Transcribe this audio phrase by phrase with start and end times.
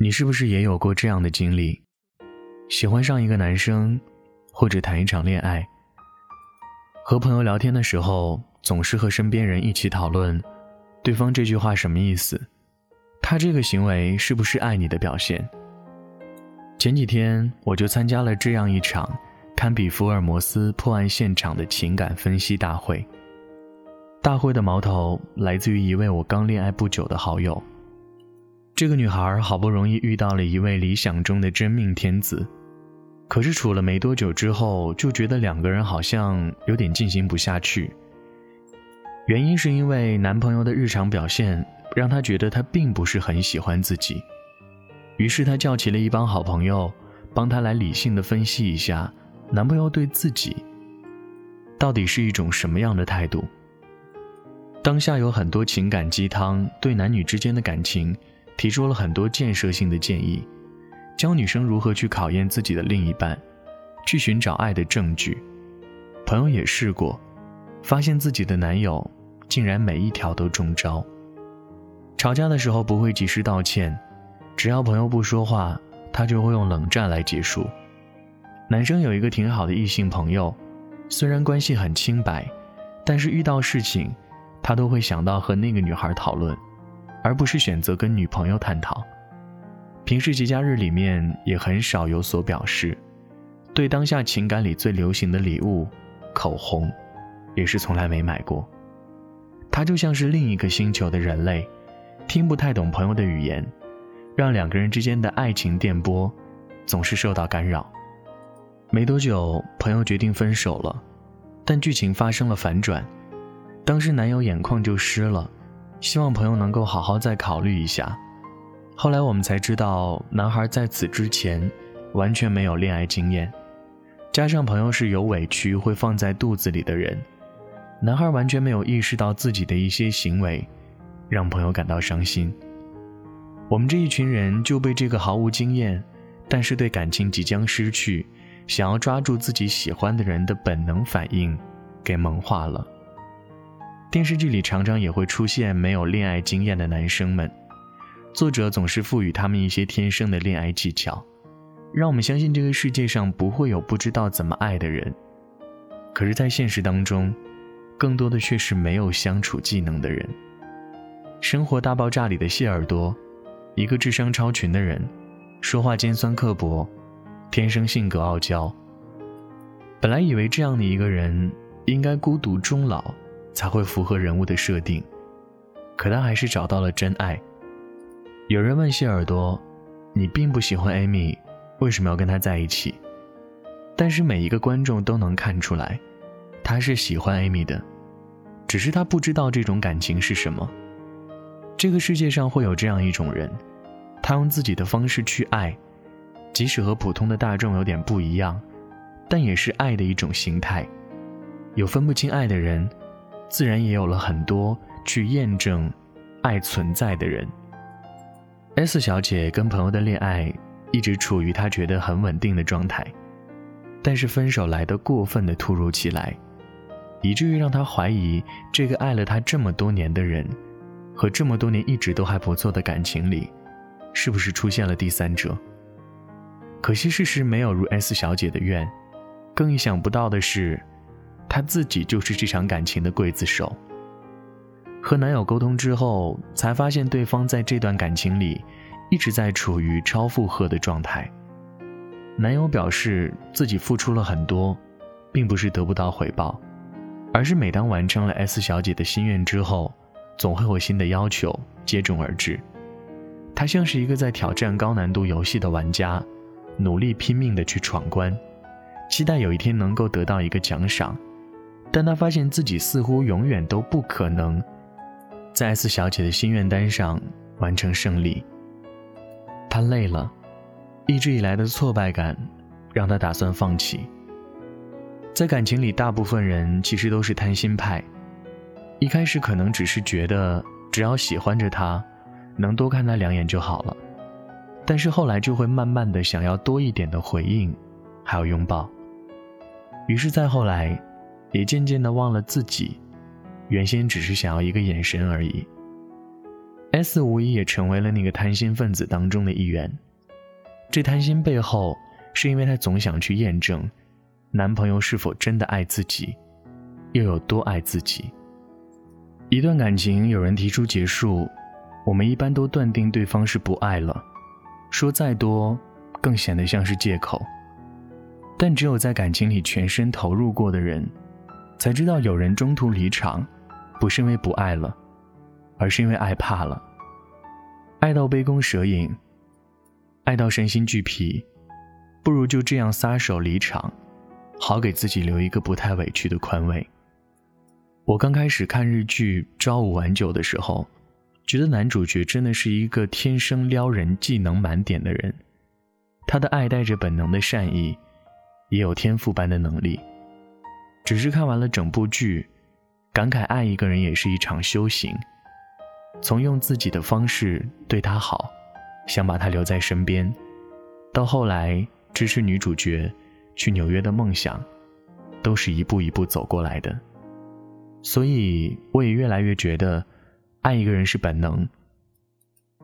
[0.00, 1.82] 你是不是也有过这样的经历？
[2.68, 4.00] 喜欢上一个男生，
[4.52, 5.68] 或者谈一场恋爱，
[7.04, 10.40] 和朋友聊天的时候，总是和身边人一起讨论，
[11.02, 12.40] 对方这句话什么意思？
[13.20, 15.44] 他这个行为是不是爱你的表现？
[16.78, 19.12] 前几天我就参加了这样一场
[19.56, 23.04] 堪比福尔摩斯破案现场的情感分析大会。
[24.22, 27.60] 大会的矛头来自于一位我刚恋爱不久的好友。
[28.78, 32.46] 这个女孩好不容易遇到了一位理想中的真命天子，
[33.26, 37.90] 可是处了没多久之后，就觉得两个人好像有点进行不下去。
[39.26, 41.66] 原因是因为男朋友的日常表现
[41.96, 44.22] 让她觉得他并不是很喜欢自己，
[45.16, 46.88] 于是她叫齐了一帮好朋友，
[47.34, 49.12] 帮她来理性的分析一下
[49.50, 50.56] 男朋友对自己
[51.80, 53.44] 到底是一种什么样的态度。
[54.84, 58.16] 当下有很多情感鸡汤，对男女之间的感情。
[58.58, 60.46] 提出了很多建设性的建议，
[61.16, 63.40] 教女生如何去考验自己的另一半，
[64.04, 65.42] 去寻找爱的证据。
[66.26, 67.18] 朋友也试过，
[67.82, 69.08] 发现自己的男友
[69.48, 71.02] 竟然每一条都中招。
[72.16, 73.96] 吵架的时候不会及时道歉，
[74.56, 75.80] 只要朋友不说话，
[76.12, 77.64] 他就会用冷战来结束。
[78.68, 80.52] 男生有一个挺好的异性朋友，
[81.08, 82.44] 虽然关系很清白，
[83.06, 84.12] 但是遇到事情，
[84.60, 86.58] 他都会想到和那个女孩讨论。
[87.28, 89.04] 而不是选择跟女朋友探讨，
[90.06, 92.96] 平时节假日里面也很少有所表示，
[93.74, 95.86] 对当下情感里最流行的礼物，
[96.34, 96.90] 口红，
[97.54, 98.66] 也是从来没买过。
[99.70, 101.68] 他就像是另一个星球的人类，
[102.26, 103.62] 听不太懂朋友的语言，
[104.34, 106.32] 让两个人之间的爱情电波
[106.86, 107.86] 总是受到干扰。
[108.90, 111.02] 没多久，朋友决定分手了，
[111.66, 113.04] 但剧情发生了反转，
[113.84, 115.50] 当时男友眼眶就湿了。
[116.00, 118.16] 希望朋友能够好好再考虑一下。
[118.94, 121.70] 后来我们才知道，男孩在此之前
[122.14, 123.52] 完全没有恋爱经验，
[124.32, 127.16] 加上朋友是有委屈会放在肚子里的人，
[128.02, 130.66] 男孩完全没有意识到自己的一些行为
[131.28, 132.52] 让朋友感到伤心。
[133.68, 136.02] 我们这一群人就被这个毫无经验，
[136.48, 138.26] 但是对感情即将失去，
[138.66, 141.56] 想要抓住自己喜欢的人的本能反应
[142.02, 142.86] 给萌化了。
[144.10, 147.50] 电视剧里常常也会出现没有恋爱经验的男生们，
[148.32, 151.22] 作者总是赋予他们一些天生的恋爱技巧，
[151.92, 155.14] 让我们相信这个世界上不会有不知道怎么爱的人。
[156.14, 157.34] 可是，在现实当中，
[157.98, 160.26] 更多的却是没有相处技能的人。
[161.42, 163.14] 《生活大爆炸》里的谢耳朵，
[163.74, 165.06] 一个智商超群的人，
[165.60, 166.88] 说话尖酸刻薄，
[167.50, 168.74] 天生性格傲娇。
[170.00, 171.52] 本来以为这样的一个人
[171.84, 173.14] 应该孤独终老。
[173.58, 175.02] 才会符合人物的设定，
[175.96, 177.36] 可他还是找到了真爱。
[178.46, 179.60] 有人问谢耳朵
[180.14, 181.36] ：“你并不喜欢艾米，
[181.80, 182.94] 为什么要跟他在一起？”
[183.98, 185.98] 但是每一个观众都能看出来，
[186.62, 187.82] 他是喜欢艾米的，
[188.68, 190.70] 只是他不知道这种感情是什么。
[191.76, 193.50] 这个世界上会有这样一种人，
[194.22, 195.76] 他用自己的方式去爱，
[196.52, 198.60] 即使和普通的大众有点不一样，
[199.28, 200.86] 但也是爱的一种形态。
[201.74, 202.88] 有分不清爱的人。
[203.48, 205.90] 自然也有了很多去验证
[206.42, 207.46] 爱存在的人。
[208.76, 210.52] S 小姐跟朋友的恋爱
[210.92, 213.04] 一直处于她觉得很稳定的状态，
[214.02, 216.32] 但是分手来得过分的突如其来，
[217.22, 218.42] 以至于让她怀疑
[218.72, 220.46] 这个爱了她这么多年的人，
[221.14, 223.50] 和这么多年一直都还不错的感情里，
[224.12, 225.58] 是不是出现了第三者？
[226.80, 228.88] 可惜事实没有如 S 小姐的愿，
[229.54, 230.80] 更意想不到的是。
[231.48, 233.74] 她自己就是这场感情的刽子手。
[235.00, 238.62] 和男友沟通之后，才发现对方在这段感情里
[239.10, 241.30] 一直在处于超负荷的状态。
[242.36, 244.76] 男友表示自己付出了很多，
[245.32, 246.60] 并不是得不到回报，
[247.32, 249.92] 而是每当完成了 S 小姐的心愿之后，
[250.36, 252.60] 总会有新的要求接踵而至。
[253.54, 256.22] 他像是一个在挑战高难度游戏的玩家，
[256.76, 258.36] 努力拼命的去闯关，
[259.10, 261.16] 期待有一天能够得到一个奖赏。
[261.90, 264.62] 但他发现自己似乎永远都不可能
[265.52, 267.20] 在 S 小姐的心愿单上
[267.58, 268.44] 完成胜利。
[269.70, 270.30] 他累了，
[271.06, 272.36] 一直以来的挫败感
[272.92, 274.06] 让他打算放弃。
[275.34, 278.02] 在感情里，大部分人其实都是贪心派，
[278.98, 280.62] 一开始可能只是觉得
[280.92, 282.04] 只要喜欢着他，
[282.56, 283.96] 能多看他两眼就好了，
[284.84, 287.74] 但是后来就会慢慢的想要多一点的回应，
[288.24, 288.88] 还有拥抱。
[290.06, 291.02] 于是再后来。
[291.52, 292.98] 也渐渐的忘了自己，
[293.68, 295.66] 原先只是想要一个眼神而已。
[296.92, 299.90] S 无疑也成为了那个贪心分子当中的一员。
[300.90, 301.96] 这贪心背后，
[302.32, 303.88] 是因为她总想去验证，
[304.50, 306.34] 男朋友是否真的爱自己，
[307.12, 308.30] 又有多爱自己。
[309.50, 311.46] 一段感情有人提出结束，
[312.06, 314.24] 我们一般都断定对方是不爱了，
[314.90, 315.78] 说再多，
[316.22, 317.40] 更显得像是借口。
[318.58, 321.06] 但只有在感情里全身投入过的人，
[321.78, 323.46] 才知道有人中途离场，
[324.00, 324.94] 不是因为不爱了，
[325.78, 326.82] 而是因为爱怕了。
[328.00, 329.14] 爱到杯弓蛇影，
[330.24, 331.44] 爱到身心俱疲，
[332.22, 333.92] 不如就这样撒手离场，
[334.60, 336.86] 好给自己留一个不太委屈的宽慰。
[338.04, 340.86] 我刚开始看日剧《朝五晚九》的时候，
[341.46, 345.34] 觉得男主角真的是一个天生撩人、技能满点的人，
[346.26, 347.96] 他的爱带着本能的善意。
[348.70, 349.98] 也有天赋般的能力，
[351.08, 352.46] 只是看完了整部剧，
[353.14, 355.16] 感慨爱一个人也是一场修行。
[356.20, 358.50] 从用自己的方式对他好，
[359.06, 360.30] 想把他留在身边，
[361.10, 363.10] 到后来支持女主角
[363.56, 364.62] 去纽约的梦想，
[365.42, 366.94] 都是一步一步走过来的。
[368.02, 370.04] 所以我也越来越觉得，
[370.60, 371.66] 爱一个人是本能，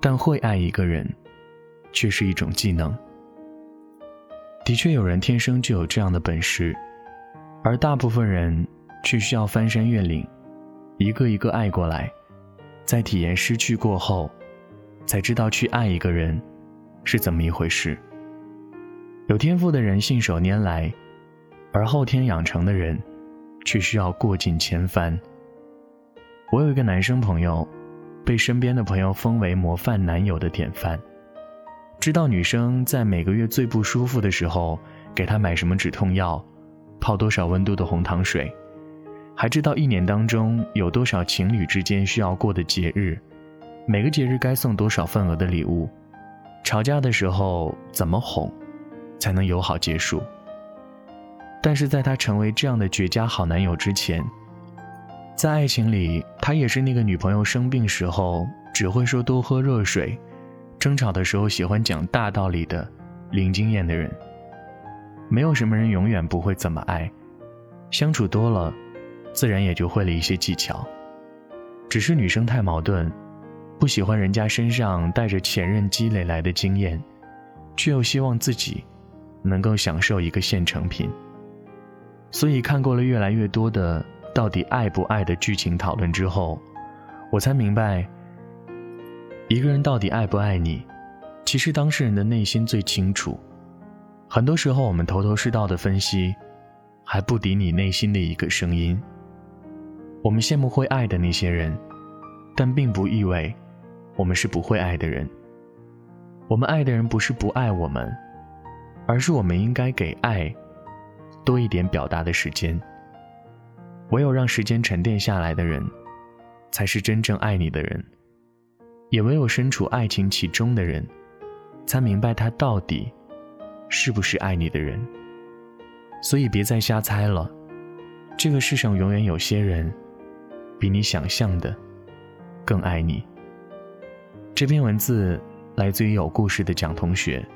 [0.00, 1.06] 但会爱一个人，
[1.92, 2.96] 却是一种技能。
[4.64, 6.74] 的确，有人天生就有这样的本事，
[7.66, 8.64] 而大部分人
[9.02, 10.24] 却需要翻山越岭，
[10.98, 12.08] 一个一个爱过来，
[12.84, 14.30] 在体验失去过后，
[15.04, 16.40] 才知道去爱一个人
[17.02, 17.98] 是怎么一回事。
[19.26, 20.94] 有天赋的人信手拈来，
[21.72, 22.96] 而后天养成的人
[23.64, 25.18] 却需要过尽千帆。
[26.52, 27.66] 我有一个男生朋友，
[28.24, 30.96] 被身边的朋友封为模范男友的典范。
[31.98, 34.78] 知道女生在每个月最不舒服的时候
[35.16, 36.40] 给她买什么止痛药，
[37.00, 38.52] 泡多少温度的红糖水，
[39.34, 43.18] 还知道一年当中有多少情侣之间需要过的节日，
[43.86, 45.88] 每个节日该送多少份额的礼物，
[46.64, 48.52] 吵架的时候怎么哄，
[49.18, 50.22] 才能友好结束。
[51.62, 54.24] 但是在他成为这样的绝佳好男友之前，
[55.34, 60.18] 在爱情里，他也是那个女朋友生病时候只会说多喝热水。
[60.78, 62.86] 争吵的时候喜欢讲大道理的
[63.30, 64.10] 零经验的人，
[65.28, 67.10] 没有什么人永远不会怎么爱，
[67.90, 68.72] 相处多了，
[69.32, 70.86] 自然也就会了一些技巧。
[71.88, 73.10] 只是女生太矛盾，
[73.78, 77.02] 不喜欢人家身上带着前任积累来的经验，
[77.76, 78.84] 却又希望自己
[79.42, 81.10] 能够享受一个现成品。
[82.30, 86.60] 所以看过了越来越多的到底爱不爱的剧情讨论之后，
[87.30, 88.06] 我才明白。
[89.48, 90.84] 一个人到底爱不爱你，
[91.44, 93.38] 其实当事人的内心最清楚。
[94.28, 96.34] 很多时候，我们头头是道的分析，
[97.04, 99.00] 还不敌你内心的一个声音。
[100.22, 101.76] 我们羡慕会爱的那些人，
[102.56, 103.54] 但并不意味
[104.16, 105.28] 我们是不会爱的人。
[106.48, 108.12] 我们爱的人不是不爱我们，
[109.06, 110.52] 而是我们应该给爱
[111.44, 112.80] 多一点表达的时间。
[114.10, 115.84] 唯有让时间沉淀下来的人，
[116.72, 118.04] 才是真正爱你的人。
[119.10, 121.06] 也唯有身处爱情其中的人，
[121.86, 123.12] 才明白他到底
[123.88, 125.00] 是不是爱你的人。
[126.22, 127.50] 所以别再瞎猜了，
[128.36, 129.92] 这个世上永远有些人，
[130.78, 131.74] 比你想象的
[132.64, 133.22] 更爱你。
[134.54, 135.40] 这篇文字
[135.74, 137.46] 来自于有故事的蒋同学，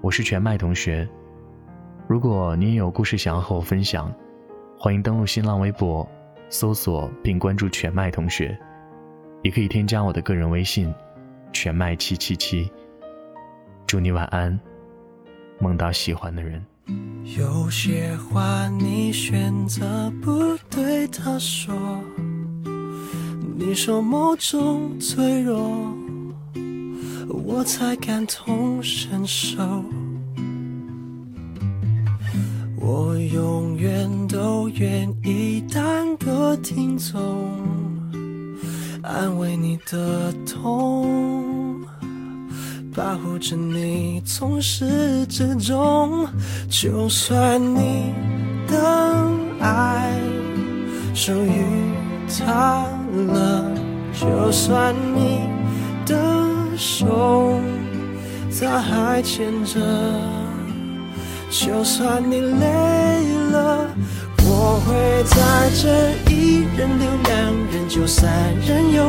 [0.00, 1.08] 我是全麦同学。
[2.08, 4.12] 如果你也有故事想要和我分享，
[4.78, 6.06] 欢迎登录新浪微博，
[6.48, 8.58] 搜索并关注全麦同学。
[9.42, 10.92] 也可以添加我的个人微信，
[11.52, 12.70] 全麦七七七。
[13.86, 14.58] 祝你晚安，
[15.58, 16.64] 梦到喜欢的人。
[17.36, 21.74] 有些话你选择不对他说，
[23.56, 25.96] 你说某种脆弱，
[27.28, 29.82] 我才感同身受。
[32.76, 37.50] 我永远都愿意当个听众。
[39.02, 41.53] 安慰你的痛，
[42.94, 46.26] 保护着你从始至终。
[46.68, 48.12] 就算你
[48.68, 49.28] 的
[49.60, 50.12] 爱
[51.12, 51.64] 属于
[52.38, 52.86] 他
[53.32, 53.70] 了，
[54.20, 55.40] 就算你
[56.06, 56.16] 的
[56.76, 57.58] 手
[58.60, 59.80] 他还牵着，
[61.50, 62.66] 就算你累
[63.50, 63.88] 了。
[64.46, 65.36] 我会在
[65.80, 67.32] 这一人留两
[67.72, 68.30] 人就三
[68.66, 69.08] 人游，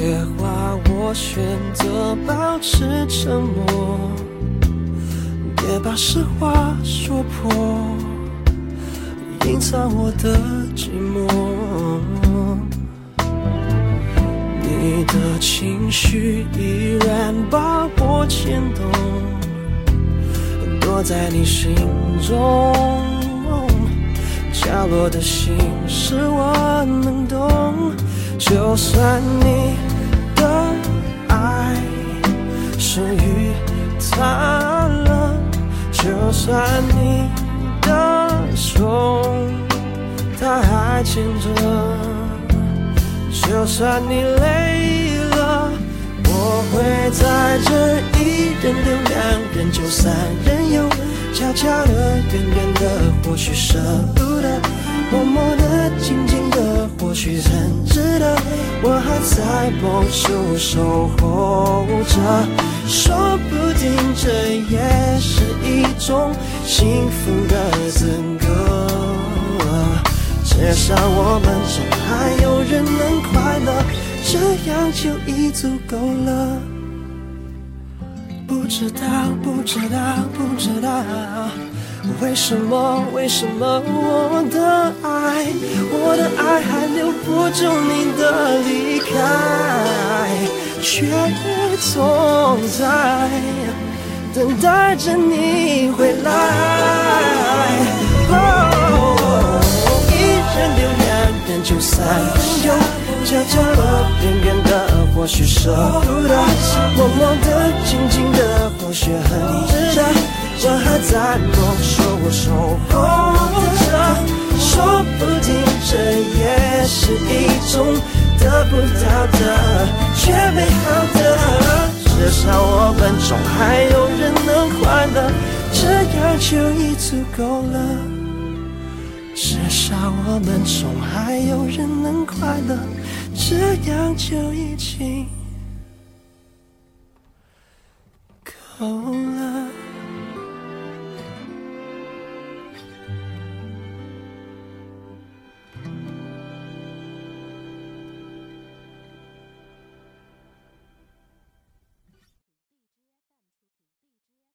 [0.00, 4.00] 些话我选择保持沉默，
[5.58, 7.52] 别把实话说破，
[9.44, 10.38] 隐藏我的
[10.74, 11.28] 寂寞。
[14.62, 18.82] 你的情绪依然把我牵动。
[20.80, 21.74] 躲在你心
[22.26, 22.72] 中
[24.50, 25.54] 角落的心
[25.86, 27.92] 事，我能懂。
[28.38, 29.76] 就算你
[33.00, 33.52] 终于
[34.10, 35.34] 他了，
[35.90, 37.30] 就算你
[37.80, 39.24] 的手
[40.38, 41.48] 他还牵着，
[43.32, 45.70] 就算你累了，
[46.26, 47.70] 我会在这
[48.20, 49.18] 一人留两
[49.56, 50.14] 人，就三
[50.44, 50.86] 人游，
[51.32, 52.82] 悄悄的，远远的，
[53.24, 53.78] 或许舍
[54.14, 54.60] 不得，
[55.10, 58.36] 默默的，静静的，或许很值得。
[58.84, 62.14] 我还在某处守候着，
[62.86, 64.30] 说不定这
[64.70, 64.78] 也
[65.18, 66.32] 是一种
[66.64, 68.06] 幸福的资
[68.38, 68.46] 格。
[70.44, 73.82] 至少我们中还有人能快乐，
[74.24, 74.38] 这
[74.70, 76.60] 样就已足够了。
[78.46, 79.00] 不知道，
[79.42, 79.98] 不知道，
[80.32, 81.02] 不知道，
[82.20, 85.46] 为什么，为什么我的爱，
[85.92, 88.22] 我的爱还留不住你的
[88.60, 89.08] 离开，
[90.80, 91.06] 却
[91.92, 92.78] 总在
[94.34, 96.28] 等待着你回来。
[98.30, 98.34] 哦，
[100.08, 100.12] 一
[100.56, 101.08] 人留两
[101.48, 102.68] 人，就三人游，
[103.24, 103.80] 悄悄的，
[104.22, 104.72] 远远的。
[105.12, 106.34] 或许舍不得，
[106.96, 107.46] 默默的，
[118.70, 119.40] 不到的
[120.14, 120.84] 却美好
[121.14, 121.20] 的。
[122.04, 124.48] 至少我们中还有人能
[124.80, 125.16] 快乐，
[125.72, 125.80] 这
[126.16, 127.74] 样就已足够了。
[129.34, 129.96] 至少
[130.26, 132.78] 我们中还有人能快乐。
[133.34, 135.26] 这样就已经
[138.78, 139.69] 够了。